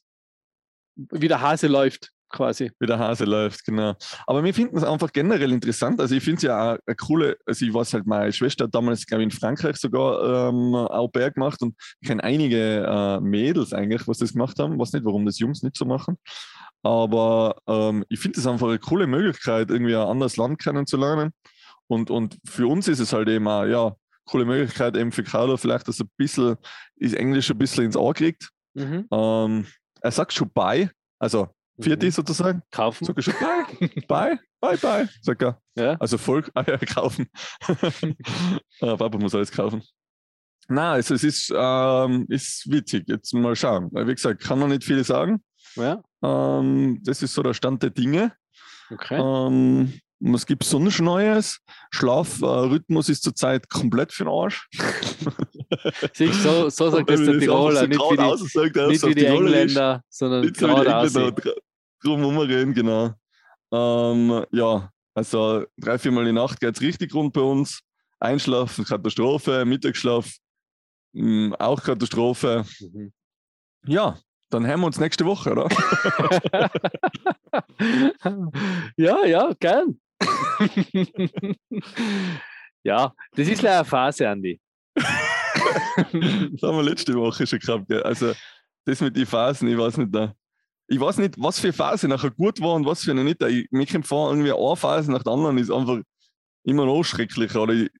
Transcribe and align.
wie 0.97 1.29
der 1.29 1.41
Hase 1.41 1.67
läuft, 1.67 2.11
quasi. 2.31 2.71
wie 2.79 2.87
der 2.87 2.99
Hase 2.99 3.25
läuft, 3.25 3.65
genau. 3.65 3.95
Aber 4.27 4.45
wir 4.45 4.55
finden 4.55 4.77
es 4.77 4.85
einfach 4.85 5.13
generell 5.13 5.53
interessant. 5.53 6.01
Also 6.01 6.15
ich 6.15 6.23
finde 6.23 6.37
es 6.37 6.43
ja 6.43 6.75
auch 6.75 6.79
eine 6.87 6.97
coole, 6.97 7.37
also 7.47 7.65
ich 7.65 7.73
weiß 7.73 7.95
halt, 7.95 8.07
meine 8.07 8.33
Schwester 8.33 8.65
hat 8.65 8.75
damals, 8.75 9.07
glaube 9.07 9.23
ich, 9.23 9.27
in 9.27 9.31
Frankreich 9.31 9.77
sogar 9.77 10.49
ähm, 10.49 10.75
Au 10.75 11.09
pair 11.09 11.31
gemacht 11.31 11.63
und 11.63 11.75
ich 12.01 12.09
kenne 12.09 12.23
einige 12.23 12.85
äh, 12.87 13.21
Mädels 13.21 13.73
eigentlich, 13.73 14.07
was 14.07 14.19
das 14.19 14.33
gemacht 14.33 14.59
haben. 14.59 14.79
weiß 14.79 14.93
nicht, 14.93 15.05
warum 15.05 15.27
das 15.27 15.39
Jungs 15.39 15.63
nicht 15.63 15.77
so 15.77 15.85
machen. 15.85 16.17
Aber 16.83 17.57
ähm, 17.67 18.05
ich 18.09 18.21
finde 18.21 18.39
es 18.39 18.47
einfach 18.47 18.69
eine 18.69 18.79
coole 18.79 19.07
Möglichkeit, 19.07 19.71
irgendwie 19.71 19.97
ein 19.97 20.07
anderes 20.07 20.37
Land 20.37 20.59
kennenzulernen. 20.59 21.33
Und, 21.87 22.11
und 22.11 22.39
für 22.45 22.67
uns 22.67 22.89
ist 22.89 23.01
es 23.01 23.13
halt 23.13 23.29
eben 23.29 23.49
auch, 23.49 23.65
ja, 23.65 23.97
coole 24.27 24.45
Möglichkeit 24.45 24.97
eben 24.97 25.13
für 25.13 25.23
Carlo 25.23 25.57
vielleicht, 25.57 25.89
dass 25.89 26.01
er 26.01 26.07
ein 26.07 26.11
bisschen, 26.17 26.57
das 26.97 27.13
Englisch 27.13 27.51
ein 27.51 27.59
bisschen 27.59 27.85
ins 27.85 27.97
Ohr 27.97 28.15
kriegt. 28.15 28.51
Mhm. 28.75 29.07
Ähm, 29.11 29.67
er 30.01 30.11
sagt 30.11 30.33
schon 30.33 30.51
bye, 30.51 30.91
also 31.19 31.49
für 31.81 31.97
die 31.97 32.07
Mhm. 32.07 32.11
sozusagen. 32.13 32.63
Kaufen. 32.71 33.05
Sag 33.05 33.23
schon 33.23 33.35
bye, 33.35 33.65
bye, 34.09 34.39
bye, 34.61 34.77
bye, 34.77 35.09
sagt 35.23 35.43
er. 35.43 35.61
Ja. 35.77 35.95
Also 35.99 36.19
voll, 36.19 36.45
ah 36.55 36.65
ja, 36.67 36.77
kaufen. 36.79 37.29
Ah, 38.81 38.97
Papa 38.97 39.19
muss 39.19 39.35
alles 39.35 39.51
kaufen. 39.53 39.83
Na, 40.69 40.93
also 40.93 41.15
es 41.15 41.23
ist, 41.25 41.53
ähm, 41.55 42.27
ist 42.29 42.71
witzig. 42.71 43.05
Jetzt 43.07 43.33
mal 43.35 43.55
schauen. 43.55 43.91
Wie 43.93 44.15
gesagt, 44.15 44.41
kann 44.43 44.59
noch 44.59 44.69
nicht 44.69 44.85
viel 44.85 45.05
sagen. 45.05 45.43
ja. 45.77 46.03
Ähm, 46.23 47.01
das 47.03 47.23
ist 47.23 47.35
so 47.35 47.43
der 47.43 47.53
Stand 47.55 47.83
der 47.83 47.91
Dinge. 47.91 48.33
Okay. 48.91 49.19
Ähm, 49.21 49.93
was 50.33 50.47
gibt 50.47 50.65
es 50.65 50.71
sonst 50.71 51.01
Neues? 51.01 51.61
Schlafrhythmus 51.91 53.09
ist 53.09 53.23
zurzeit 53.23 53.69
komplett 53.69 54.13
für 54.13 54.25
den 54.25 54.33
Arsch. 54.33 54.69
Siehst, 56.15 56.43
so, 56.43 56.69
so 56.71 56.91
sagt 56.91 57.11
das 57.11 57.21
der 57.25 57.39
Tiroler, 57.39 57.87
nicht 57.87 58.01
wie 58.01 58.17
die, 58.17 58.89
nicht 58.89 59.07
wie 59.07 59.15
die 59.15 59.27
Engländer, 59.27 60.03
sondern 60.09 60.43
Nicht 60.43 60.57
so 60.57 60.67
wie 60.69 60.71
die 60.75 60.77
geradeaus. 60.81 61.15
Engländer 61.15 61.41
dr- 61.43 61.57
drum 62.03 62.39
reden, 62.39 62.75
genau. 62.75 63.13
Ähm, 63.73 64.45
ja, 64.53 64.91
also 65.15 65.65
drei, 65.77 65.99
viermal 65.99 66.25
die 66.25 66.33
Nacht 66.33 66.61
geht 66.61 66.77
es 66.77 66.81
richtig 66.83 67.15
rund 67.15 67.33
bei 67.33 67.41
uns. 67.41 67.81
Einschlafen, 68.21 68.85
Katastrophe, 68.85 69.65
Mittagsschlaf, 69.65 70.31
mh, 71.13 71.57
auch 71.59 71.83
Katastrophe. 71.83 72.65
Mhm. 72.81 73.13
Ja, 73.87 74.19
dann 74.51 74.67
hören 74.67 74.81
wir 74.81 74.87
uns 74.87 74.99
nächste 75.01 75.25
Woche, 75.27 75.51
oder? 75.53 75.69
ja, 78.97 79.25
ja, 79.27 79.53
gern. 79.59 80.01
Ja, 82.85 83.13
das 83.35 83.49
ist 83.49 83.63
leider 83.63 83.79
eine 83.79 83.85
Phase, 83.85 84.29
Andi. 84.29 84.61
Das 84.95 86.63
haben 86.63 86.77
wir 86.77 86.83
letzte 86.83 87.15
Woche 87.15 87.47
schon 87.47 87.59
gehabt. 87.59 87.89
Gell? 87.89 88.03
Also, 88.03 88.33
das 88.85 89.01
mit 89.01 89.17
den 89.17 89.27
Phasen, 89.27 89.69
ich 89.69 89.79
weiß 89.79 89.97
nicht, 89.99 90.15
da. 90.15 90.35
Ich 90.87 91.01
weiß 91.01 91.19
nicht, 91.19 91.35
was 91.39 91.59
für 91.59 91.73
Phase 91.73 92.09
nachher 92.09 92.31
gut 92.31 92.61
war 92.61 92.75
und 92.75 92.85
was 92.85 93.03
für 93.03 93.13
eine 93.13 93.25
nicht. 93.25 93.43
Ich, 93.43 93.69
kommt 93.91 94.07
vor, 94.07 94.31
irgendwie 94.31 94.53
eine 94.53 94.77
Phase 94.77 95.11
nach 95.11 95.23
der 95.23 95.33
anderen 95.33 95.57
ist 95.57 95.71
einfach 95.71 96.01
immer 96.65 96.85
noch 96.85 97.03
schrecklicher. 97.03 97.63
Oder 97.63 97.73
ich, 97.73 97.91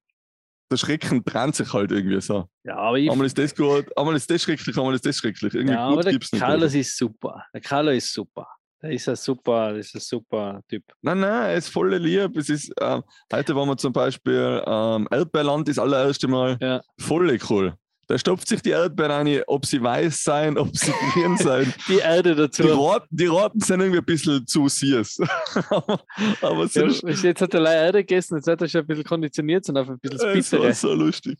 der 0.71 0.77
Schrecken 0.77 1.25
trennt 1.25 1.55
sich 1.57 1.73
halt 1.73 1.93
irgendwie 1.93 2.21
so. 2.21 2.47
Ja, 2.65 2.77
aber 2.77 2.99
ich, 2.99 3.11
Einmal 3.11 3.27
ist 3.27 3.39
das 3.39 3.55
gut, 3.55 3.87
einmal 3.97 4.17
ist 4.17 4.31
das 4.31 4.43
schrecklich, 4.43 4.77
einmal 4.77 4.95
ist 4.95 5.07
das 5.07 5.17
schrecklich. 5.17 5.55
Irgendwie 5.55 5.75
ja, 5.75 5.87
aber 5.87 6.03
der. 6.03 6.19
Carlos 6.19 6.75
ist 6.75 6.97
super. 6.97 7.45
Der 7.55 7.61
Carlos 7.61 7.95
ist 7.95 8.13
super. 8.13 8.47
Ist 8.91 9.09
ein 9.09 9.17
super, 9.17 9.73
das 9.73 9.87
ist 9.87 9.95
ein 9.95 10.01
super 10.01 10.61
Typ. 10.69 10.85
Nein, 11.03 11.21
nein, 11.21 11.51
er 11.51 11.57
ist 11.57 11.69
voll 11.69 11.95
lieb. 11.97 12.37
Es 12.37 12.49
ist, 12.49 12.73
ähm, 12.81 13.03
heute 13.33 13.55
waren 13.57 13.69
wir 13.69 13.77
zum 13.77 13.93
Beispiel 13.93 14.63
ähm, 14.67 15.09
Erdbeerland 15.11 15.69
das 15.69 15.79
allererste 15.79 16.29
Mal. 16.29 16.59
Ja. 16.61 16.81
Voll 16.99 17.39
cool. 17.49 17.75
Da 18.07 18.19
stopft 18.19 18.49
sich 18.49 18.61
die 18.61 18.71
Erdbeeren 18.71 19.11
rein, 19.29 19.43
ob 19.47 19.65
sie 19.65 19.83
weiß 19.83 20.25
sein, 20.25 20.59
ob 20.59 20.77
sie 20.77 20.93
grün 21.13 21.37
sein. 21.39 21.73
Die 21.89 21.97
Erde 21.99 22.35
dazu. 22.35 22.63
Die 22.63 22.69
Roten, 22.69 23.07
die 23.11 23.27
Roten 23.27 23.61
sind 23.61 23.81
irgendwie 23.81 24.01
ein 24.01 24.05
bisschen 24.05 24.47
zu 24.47 24.69
süß. 24.69 25.21
aber 25.71 26.01
aber 26.43 26.67
Ja, 26.67 26.87
jetzt 26.87 27.41
hat 27.41 27.55
er 27.55 27.61
leider 27.61 27.83
Erde 27.85 27.99
gegessen, 28.05 28.37
jetzt 28.37 28.47
hat 28.47 28.61
er 28.61 28.69
schon 28.69 28.83
ein 28.83 28.87
bisschen 28.87 29.05
konditioniert 29.05 29.67
und 29.69 29.79
auf 29.79 29.89
ein 29.89 29.99
bisschen 29.99 30.19
das 30.19 30.27
es 30.27 30.53
war 30.53 30.61
Bittere. 30.61 30.75
so 30.75 30.93
lustig. 30.93 31.39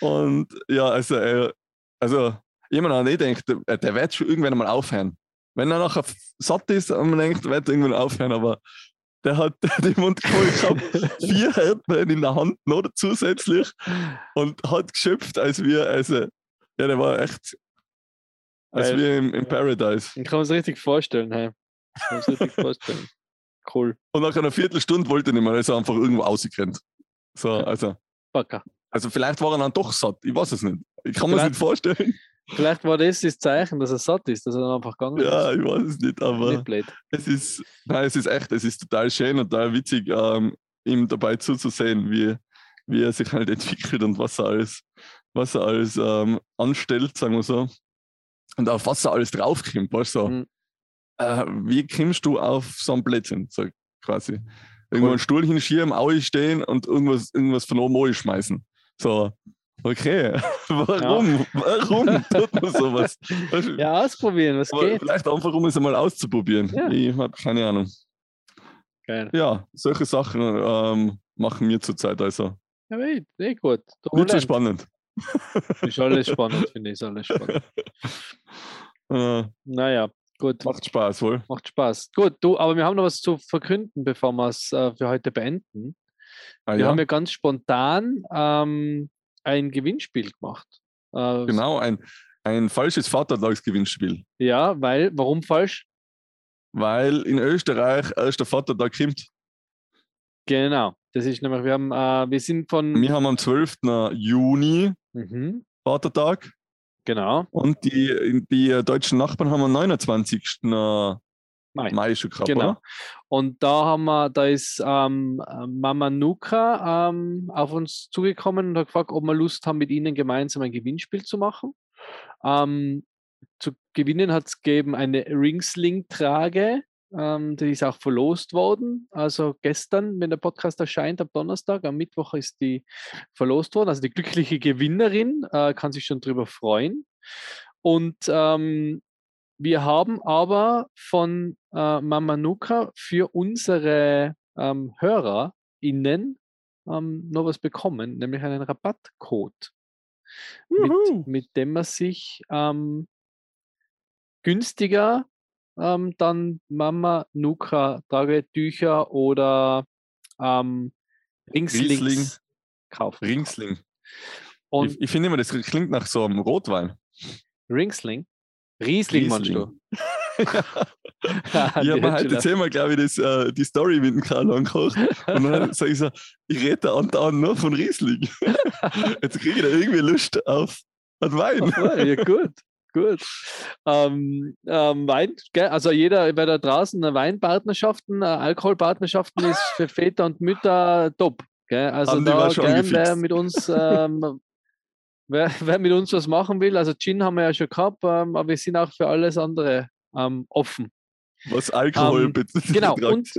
Und 0.00 0.48
ja, 0.68 0.88
also, 0.88 1.50
also 1.98 2.36
jemand 2.70 2.94
an 2.94 3.06
ich 3.06 3.16
denkt, 3.16 3.44
der, 3.48 3.78
der 3.78 3.94
wird 3.94 4.14
schon 4.14 4.28
irgendwann 4.28 4.58
mal 4.58 4.66
aufhören. 4.66 5.16
Wenn 5.58 5.72
er 5.72 5.80
nachher 5.80 6.04
satt 6.38 6.70
ist 6.70 6.92
und 6.92 7.10
man 7.10 7.18
denkt, 7.18 7.42
wird 7.42 7.68
irgendwann 7.68 7.92
aufhören, 7.92 8.30
aber 8.30 8.60
der 9.24 9.36
hat 9.36 9.54
den 9.78 9.94
Mund 9.96 10.20
voll 10.24 10.46
gehabt, 10.46 11.18
vier 11.20 11.58
Erdbeeren 11.58 12.10
in 12.10 12.20
der 12.20 12.36
Hand 12.36 12.60
noch 12.64 12.84
zusätzlich 12.94 13.72
und 14.36 14.62
hat 14.62 14.92
geschöpft, 14.92 15.36
als 15.36 15.64
wir, 15.64 15.90
also, 15.90 16.20
ja, 16.78 16.86
der 16.86 16.96
war 16.96 17.18
echt, 17.18 17.58
als 18.70 18.90
Geil. 18.90 18.98
wir 18.98 19.18
im, 19.18 19.34
im 19.34 19.46
Paradise. 19.46 20.10
Ich 20.14 20.28
kann 20.28 20.38
mir 20.38 20.42
das 20.44 20.50
richtig 20.52 20.78
vorstellen. 20.78 21.32
Hey. 21.32 21.50
Ich 21.96 22.02
kann 22.02 22.18
mir 22.18 22.20
das 22.20 22.28
richtig 22.28 22.52
vorstellen. 22.62 23.08
Cool. 23.74 23.96
Und 24.12 24.22
nach 24.22 24.36
einer 24.36 24.52
Viertelstunde 24.52 25.10
wollte 25.10 25.30
er 25.30 25.34
nicht 25.34 25.42
mehr, 25.42 25.54
er 25.54 25.58
ist 25.58 25.70
einfach 25.70 25.94
irgendwo 25.94 26.22
rausgerannt. 26.22 26.78
So, 27.36 27.50
also, 27.50 27.96
Backer. 28.32 28.62
also 28.90 29.10
vielleicht 29.10 29.40
war 29.40 29.50
er 29.54 29.58
dann 29.58 29.72
doch 29.72 29.92
satt, 29.92 30.18
ich 30.22 30.32
weiß 30.32 30.52
es 30.52 30.62
nicht. 30.62 30.78
Ich 31.02 31.16
kann 31.16 31.28
mir 31.30 31.36
das 31.36 31.48
nicht 31.48 31.58
vorstellen. 31.58 32.14
Vielleicht 32.50 32.82
war 32.84 32.96
das 32.96 33.20
das 33.20 33.38
Zeichen, 33.38 33.78
dass 33.78 33.90
er 33.90 33.98
satt 33.98 34.28
ist, 34.28 34.46
dass 34.46 34.54
er 34.54 34.62
dann 34.62 34.76
einfach 34.76 34.96
gegangen 34.96 35.18
Ja, 35.22 35.50
ist. 35.50 35.58
ich 35.58 35.64
weiß 35.64 35.82
es 35.82 35.98
nicht, 35.98 36.22
aber 36.22 36.52
Nicht 36.52 36.64
blöd. 36.64 36.86
es 37.10 37.28
ist, 37.28 37.62
nein, 37.84 38.04
es 38.06 38.16
ist 38.16 38.26
echt, 38.26 38.50
es 38.52 38.64
ist 38.64 38.78
total 38.78 39.10
schön 39.10 39.38
und 39.38 39.50
total 39.50 39.72
witzig, 39.72 40.08
ähm, 40.08 40.54
ihm 40.84 41.06
dabei 41.06 41.36
zuzusehen, 41.36 42.10
wie, 42.10 42.36
wie 42.86 43.02
er 43.02 43.12
sich 43.12 43.30
halt 43.32 43.50
entwickelt 43.50 44.02
und 44.02 44.18
was 44.18 44.38
er 44.38 44.46
alles, 44.46 44.82
was 45.34 45.54
er 45.54 45.62
alles 45.62 45.96
ähm, 45.96 46.40
anstellt, 46.56 47.16
sagen 47.18 47.34
wir 47.34 47.42
so. 47.42 47.68
Und 48.56 48.68
auf 48.68 48.86
was 48.86 49.04
er 49.04 49.12
alles 49.12 49.30
draufkommt, 49.30 49.92
weißt 49.92 50.14
du? 50.14 50.18
so. 50.20 50.28
Mhm. 50.28 50.46
Äh, 51.18 51.44
wie 51.64 51.86
kommst 51.86 52.24
du 52.24 52.38
auf 52.38 52.64
so 52.78 52.94
ein 52.94 53.04
Blödsinn, 53.04 53.48
so 53.50 53.66
quasi? 54.02 54.40
Irgendwo 54.90 55.08
Cool. 55.08 55.10
einen 55.10 55.18
Stuhl 55.18 55.44
hinschieben, 55.44 55.92
Aue 55.92 56.22
stehen 56.22 56.64
und 56.64 56.86
irgendwas, 56.86 57.30
irgendwas 57.34 57.66
von 57.66 57.78
oben 57.78 58.14
schmeißen. 58.14 58.64
So, 59.00 59.32
okay, 59.82 60.32
warum? 60.68 61.46
Warum 61.52 62.24
tut 62.30 62.52
man 62.62 62.72
sowas? 62.72 63.18
Ja, 63.78 64.02
ausprobieren, 64.04 64.58
was 64.58 64.72
Aber 64.72 64.88
geht. 64.88 65.00
vielleicht 65.00 65.26
einfach, 65.28 65.52
um 65.52 65.64
es 65.66 65.76
einmal 65.76 65.94
auszuprobieren. 65.94 66.68
Ja. 66.74 66.88
Ich 66.90 67.16
habe 67.16 67.30
keine 67.30 67.66
Ahnung. 67.66 67.90
Geil. 69.06 69.30
Ja, 69.32 69.66
solche 69.72 70.04
Sachen 70.04 70.40
ähm, 70.42 71.18
machen 71.36 71.68
wir 71.68 71.80
zurzeit 71.80 72.20
also. 72.20 72.56
Ja, 72.90 72.98
eh, 72.98 73.22
eh 73.38 73.54
gut. 73.54 73.80
Der 74.04 74.18
Nicht 74.20 74.30
so 74.30 74.40
spannend. 74.40 74.86
Ist 75.82 75.98
alles 75.98 76.26
spannend, 76.30 76.68
finde 76.70 76.90
ich. 76.90 76.94
Ist 76.94 77.02
alles 77.02 77.26
spannend. 77.26 77.62
Äh, 79.10 79.44
Naja, 79.64 80.08
gut. 80.38 80.64
macht 80.64 80.84
Spaß, 80.84 81.22
wohl. 81.22 81.42
Macht 81.48 81.68
Spaß. 81.68 82.10
Gut, 82.14 82.36
du, 82.40 82.58
aber 82.58 82.76
wir 82.76 82.84
haben 82.84 82.96
noch 82.96 83.04
was 83.04 83.20
zu 83.20 83.38
verkünden, 83.38 84.04
bevor 84.04 84.32
wir 84.32 84.48
es 84.48 84.72
äh, 84.72 84.94
für 84.94 85.08
heute 85.08 85.30
beenden. 85.32 85.96
Ah, 86.66 86.74
Wir 86.74 86.80
ja, 86.80 86.86
haben 86.88 86.98
ja 86.98 87.04
ganz 87.06 87.30
spontan 87.32 88.22
ähm, 88.34 89.08
ein 89.44 89.70
Gewinnspiel 89.70 90.30
gemacht. 90.30 90.66
Äh, 91.12 91.46
genau, 91.46 91.78
ein, 91.78 91.98
ein 92.44 92.68
falsches 92.68 93.08
Vatertagsgewinnspiel. 93.08 94.24
Ja, 94.38 94.80
weil, 94.80 95.10
warum 95.14 95.42
falsch? 95.42 95.86
Weil 96.72 97.22
in 97.22 97.38
Österreich 97.38 98.12
erst 98.16 98.40
der 98.40 98.46
Vatertag 98.46 98.96
kommt. 98.96 99.28
Genau. 100.46 100.94
Das 101.12 101.26
ist 101.26 101.42
nämlich, 101.42 101.64
wir 101.64 101.72
haben, 101.72 101.90
äh, 101.90 102.30
wir 102.30 102.40
sind 102.40 102.68
von. 102.68 103.00
Wir 103.00 103.12
haben 103.12 103.26
am 103.26 103.38
12. 103.38 103.76
Juni 104.12 104.92
Mhm, 105.18 105.64
Vatertag 105.84 106.52
genau. 107.04 107.46
und 107.50 107.82
die, 107.84 108.44
die 108.50 108.82
deutschen 108.84 109.18
Nachbarn 109.18 109.50
haben 109.50 109.62
am 109.62 109.72
29. 109.72 110.60
Mai, 111.74 111.90
Mai. 111.92 112.14
schon 112.14 112.30
gehabt, 112.30 112.48
Genau. 112.48 112.70
oder? 112.70 112.82
Und 113.28 113.62
da 113.62 113.84
haben 113.84 114.04
wir, 114.04 114.30
da 114.30 114.46
ist 114.46 114.82
ähm, 114.84 115.42
äh, 115.46 115.66
Mama 115.66 116.10
Nuka 116.10 117.08
ähm, 117.10 117.50
auf 117.54 117.72
uns 117.72 118.08
zugekommen 118.10 118.70
und 118.70 118.78
hat 118.78 118.86
gefragt, 118.86 119.10
ob 119.12 119.22
wir 119.24 119.34
Lust 119.34 119.66
haben, 119.66 119.78
mit 119.78 119.90
ihnen 119.90 120.14
gemeinsam 120.14 120.62
ein 120.62 120.72
Gewinnspiel 120.72 121.24
zu 121.24 121.38
machen. 121.38 121.74
Ähm, 122.44 123.04
zu 123.60 123.72
gewinnen 123.92 124.32
hat 124.32 124.46
es 124.46 124.60
gegeben 124.60 124.94
eine 124.94 125.26
Ringsling-Trage. 125.26 126.82
Ähm, 127.16 127.56
die 127.56 127.70
ist 127.70 127.82
auch 127.82 127.96
verlost 127.96 128.52
worden. 128.52 129.08
Also 129.10 129.56
gestern, 129.62 130.20
wenn 130.20 130.30
der 130.30 130.36
Podcast 130.36 130.78
erscheint, 130.80 131.20
am 131.20 131.30
Donnerstag, 131.32 131.84
am 131.84 131.96
Mittwoch 131.96 132.34
ist 132.34 132.60
die 132.60 132.84
verlost 133.34 133.74
worden. 133.74 133.88
Also 133.88 134.02
die 134.02 134.10
glückliche 134.10 134.58
Gewinnerin 134.58 135.46
äh, 135.50 135.72
kann 135.72 135.92
sich 135.92 136.04
schon 136.04 136.20
drüber 136.20 136.46
freuen. 136.46 137.06
Und 137.82 138.16
ähm, 138.28 139.02
wir 139.58 139.84
haben 139.84 140.22
aber 140.22 140.88
von 140.94 141.56
äh, 141.72 142.00
Mama 142.00 142.36
Nuka 142.36 142.90
für 142.94 143.34
unsere 143.34 144.34
ähm, 144.56 144.94
HörerInnen 144.98 146.38
ähm, 146.86 147.30
noch 147.30 147.44
was 147.44 147.58
bekommen, 147.58 148.18
nämlich 148.18 148.42
einen 148.42 148.62
Rabattcode, 148.62 149.72
mit, 150.68 151.26
mit 151.26 151.56
dem 151.56 151.72
man 151.72 151.84
sich 151.84 152.42
ähm, 152.50 153.08
günstiger 154.42 155.26
ähm, 155.76 156.14
dann 156.18 156.60
Mama 156.68 157.26
Nuka 157.32 158.00
Tragetücher 158.08 159.10
oder 159.10 159.86
ähm, 160.40 160.92
Ringslings 161.52 162.00
Riesling. 162.00 162.26
kaufen. 162.90 163.24
Ringsling. 163.24 163.78
Und 164.70 164.92
ich 164.92 165.00
ich 165.00 165.10
finde 165.10 165.28
immer, 165.28 165.36
das 165.36 165.48
klingt 165.48 165.90
nach 165.90 166.06
so 166.06 166.24
einem 166.24 166.40
Rotwein. 166.40 166.94
Ringsling? 167.70 168.26
Riesling, 168.80 169.28
meinst 169.28 169.48
du? 169.48 169.78
ich 170.38 170.46
habe 170.46 172.00
mir 172.00 172.12
heute 172.12 172.38
zehnmal, 172.38 172.70
glaube 172.70 172.92
ich, 172.92 172.98
das, 172.98 173.18
äh, 173.18 173.52
die 173.52 173.64
Story 173.64 174.00
mit 174.00 174.14
dem 174.14 174.20
Karl 174.20 174.50
angekocht. 174.52 174.96
Und 175.26 175.44
dann 175.44 175.72
sage 175.72 175.92
ich 175.92 175.98
so, 175.98 176.10
ich 176.46 176.62
rede 176.62 176.78
da 176.78 176.94
andauernd 176.94 177.40
nur 177.40 177.56
von 177.56 177.74
Riesling. 177.74 178.28
Jetzt 179.22 179.40
kriege 179.40 179.56
ich 179.56 179.62
da 179.62 179.68
irgendwie 179.68 179.98
Lust 179.98 180.46
auf 180.46 180.78
einen 181.20 181.36
Wein. 181.36 182.06
ja, 182.06 182.14
gut. 182.24 182.52
Gut. 182.94 183.22
Ähm, 183.86 184.56
ähm, 184.66 185.06
Wein, 185.06 185.34
gell? 185.52 185.68
also 185.68 185.90
jeder 185.90 186.32
bei 186.32 186.46
da 186.46 186.56
draußen 186.56 187.02
Weinpartnerschaften, 187.02 188.22
äh, 188.22 188.26
Alkoholpartnerschaften 188.26 189.44
ist 189.44 189.60
für 189.76 189.88
Väter 189.88 190.24
und 190.24 190.40
Mütter 190.40 191.12
top. 191.18 191.42
Gell? 191.68 191.90
Also 191.90 192.12
Haben 192.12 192.24
die 192.24 192.30
da 192.30 192.48
gern, 192.48 192.90
wer 192.90 193.16
mit 193.16 193.32
uns 193.32 193.68
ähm, 193.76 194.40
wer, 195.28 195.50
wer 195.60 195.78
mit 195.78 195.92
uns 195.92 196.12
was 196.12 196.26
machen 196.26 196.60
will, 196.60 196.76
also 196.76 196.94
Gin 196.94 197.22
haben 197.22 197.34
wir 197.36 197.44
ja 197.44 197.54
schon 197.54 197.68
gehabt, 197.68 198.02
ähm, 198.02 198.36
aber 198.36 198.48
wir 198.48 198.56
sind 198.56 198.76
auch 198.76 198.92
für 198.92 199.06
alles 199.06 199.38
andere 199.38 199.88
ähm, 200.16 200.46
offen. 200.48 200.90
Was 201.50 201.70
Alkohol 201.70 202.24
Ähm, 202.24 202.32
betrifft. 202.32 202.68
genau, 202.72 202.94
und 202.94 203.34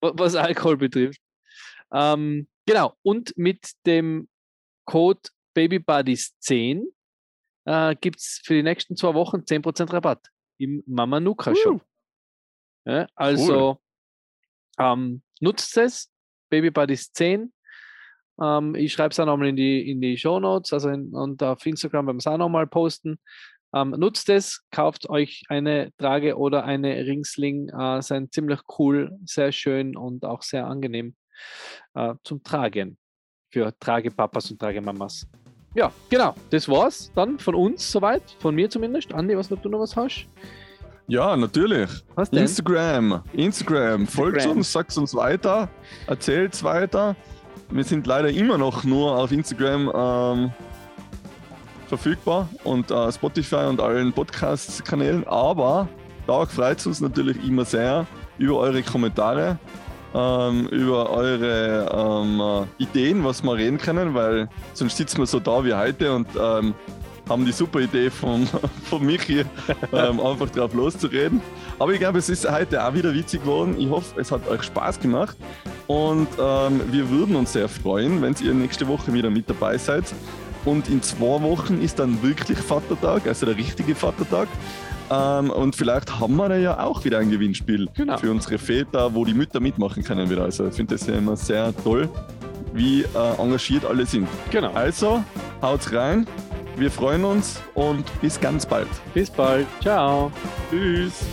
wa- 0.00 0.12
was 0.14 0.34
Alkohol 0.34 0.76
betrifft. 0.76 1.20
Ähm, 1.92 2.48
genau, 2.66 2.94
und 3.02 3.36
mit 3.36 3.70
dem 3.86 4.28
Code 4.86 5.20
BabyBuddies10 5.56 6.82
äh, 7.66 7.94
gibt 7.96 8.18
es 8.20 8.40
für 8.44 8.54
die 8.54 8.62
nächsten 8.62 8.96
zwei 8.96 9.14
Wochen 9.14 9.38
10% 9.38 9.92
Rabatt 9.92 10.26
im 10.58 10.82
Mama 10.86 11.20
Nuka 11.20 11.54
Shop. 11.54 11.84
Ja, 12.86 13.06
also 13.14 13.80
ähm, 14.78 15.22
nutzt 15.40 15.76
es, 15.76 16.10
BabyBuddies10. 16.52 17.50
Ähm, 18.40 18.74
ich 18.74 18.92
schreibe 18.92 19.10
es 19.10 19.20
auch 19.20 19.26
nochmal 19.26 19.48
in 19.48 19.56
die, 19.56 19.90
in 19.90 20.00
die 20.00 20.16
Show 20.16 20.40
Notes, 20.40 20.72
also 20.72 20.88
in, 20.88 21.14
und 21.14 21.42
auf 21.42 21.64
Instagram 21.64 22.06
werden 22.06 22.16
wir 22.16 22.20
es 22.20 22.26
auch 22.26 22.38
nochmal 22.38 22.66
posten. 22.66 23.18
Ähm, 23.74 23.90
nutzt 23.90 24.28
es, 24.30 24.62
kauft 24.72 25.08
euch 25.08 25.44
eine 25.48 25.90
Trage 25.96 26.36
oder 26.36 26.64
eine 26.64 27.06
Ringsling. 27.06 27.68
Äh, 27.68 28.02
sind 28.02 28.32
ziemlich 28.32 28.60
cool, 28.78 29.16
sehr 29.24 29.52
schön 29.52 29.96
und 29.96 30.24
auch 30.24 30.42
sehr 30.42 30.66
angenehm 30.66 31.14
äh, 31.94 32.14
zum 32.24 32.42
Tragen 32.42 32.98
für 33.50 33.72
Tragepapas 33.78 34.50
und 34.50 34.58
Tragemamas. 34.58 35.26
Ja, 35.74 35.92
genau, 36.08 36.34
das 36.50 36.68
war's 36.68 37.12
dann 37.14 37.38
von 37.38 37.54
uns 37.54 37.92
soweit, 37.92 38.22
von 38.40 38.54
mir 38.56 38.68
zumindest. 38.68 39.14
Andi, 39.14 39.36
was 39.36 39.52
ob 39.52 39.62
du 39.62 39.68
noch 39.68 39.78
was 39.78 39.94
hast? 39.94 40.26
Ja, 41.06 41.36
natürlich. 41.36 41.90
Denn? 42.16 42.40
Instagram, 42.40 43.22
Instagram, 43.32 44.06
folgt 44.06 44.36
Instagram. 44.36 44.58
uns, 44.58 44.72
sagt 44.72 44.96
uns 44.96 45.14
weiter, 45.14 45.68
erzählt 46.06 46.62
weiter. 46.62 47.16
Wir 47.72 47.84
sind 47.84 48.04
leider 48.06 48.30
immer 48.30 48.58
noch 48.58 48.82
nur 48.82 49.16
auf 49.16 49.30
Instagram 49.30 49.92
ähm, 49.94 50.52
verfügbar 51.86 52.48
und 52.64 52.90
äh, 52.90 53.12
Spotify 53.12 53.66
und 53.68 53.80
allen 53.80 54.12
Podcast-Kanälen, 54.12 55.24
aber 55.28 55.88
da 56.26 56.46
freut 56.46 56.78
es 56.78 56.86
uns 56.86 57.00
natürlich 57.00 57.36
immer 57.46 57.64
sehr 57.64 58.06
über 58.38 58.56
eure 58.56 58.82
Kommentare, 58.82 59.56
ähm, 60.14 60.66
über 60.66 61.10
eure 61.10 61.88
ähm, 61.94 62.40
äh, 62.40 62.82
Ideen, 62.82 63.24
was 63.24 63.42
wir 63.44 63.54
reden 63.54 63.78
können, 63.78 64.14
weil 64.14 64.48
sonst 64.74 64.96
sitzen 64.96 65.18
wir 65.18 65.26
so 65.26 65.38
da 65.38 65.64
wie 65.64 65.72
heute 65.72 66.12
und 66.12 66.26
ähm, 66.40 66.74
haben 67.28 67.44
die 67.44 67.52
super 67.52 67.78
Idee 67.78 68.10
von, 68.10 68.48
von 68.84 69.06
Michi, 69.06 69.44
ähm, 69.92 70.20
einfach 70.26 70.50
drauf 70.50 70.74
loszureden. 70.74 71.40
Aber 71.78 71.92
ich 71.92 72.00
glaube, 72.00 72.18
es 72.18 72.28
ist 72.28 72.50
heute 72.50 72.84
auch 72.84 72.92
wieder 72.94 73.14
witzig 73.14 73.42
geworden. 73.42 73.76
Ich 73.78 73.88
hoffe, 73.88 74.20
es 74.20 74.32
hat 74.32 74.48
euch 74.48 74.64
Spaß 74.64 74.98
gemacht. 74.98 75.36
Und 75.90 76.28
ähm, 76.38 76.82
wir 76.92 77.10
würden 77.10 77.34
uns 77.34 77.52
sehr 77.52 77.68
freuen, 77.68 78.22
wenn 78.22 78.36
ihr 78.40 78.54
nächste 78.54 78.86
Woche 78.86 79.12
wieder 79.12 79.28
mit 79.28 79.50
dabei 79.50 79.76
seid. 79.76 80.04
Und 80.64 80.88
in 80.88 81.02
zwei 81.02 81.42
Wochen 81.42 81.80
ist 81.82 81.98
dann 81.98 82.22
wirklich 82.22 82.58
Vatertag, 82.58 83.26
also 83.26 83.44
der 83.46 83.56
richtige 83.56 83.96
Vatertag. 83.96 84.46
Ähm, 85.10 85.50
und 85.50 85.74
vielleicht 85.74 86.20
haben 86.20 86.36
wir 86.36 86.48
da 86.48 86.56
ja 86.56 86.78
auch 86.78 87.04
wieder 87.04 87.18
ein 87.18 87.28
Gewinnspiel 87.28 87.88
Genau. 87.96 88.18
für 88.18 88.30
unsere 88.30 88.58
Väter, 88.58 89.12
wo 89.16 89.24
die 89.24 89.34
Mütter 89.34 89.58
mitmachen 89.58 90.04
können 90.04 90.30
wieder. 90.30 90.44
Also 90.44 90.68
ich 90.68 90.74
finde 90.74 90.94
das 90.94 91.08
ja 91.08 91.14
immer 91.14 91.34
sehr 91.34 91.74
toll, 91.82 92.08
wie 92.72 93.02
äh, 93.02 93.06
engagiert 93.42 93.84
alle 93.84 94.06
sind. 94.06 94.28
Genau. 94.52 94.70
Also, 94.74 95.24
haut's 95.60 95.92
rein. 95.92 96.24
Wir 96.76 96.92
freuen 96.92 97.24
uns 97.24 97.60
und 97.74 98.04
bis 98.20 98.38
ganz 98.40 98.64
bald. 98.64 98.86
Bis 99.12 99.28
bald. 99.28 99.66
Ciao. 99.82 100.30
Tschüss. 100.70 101.24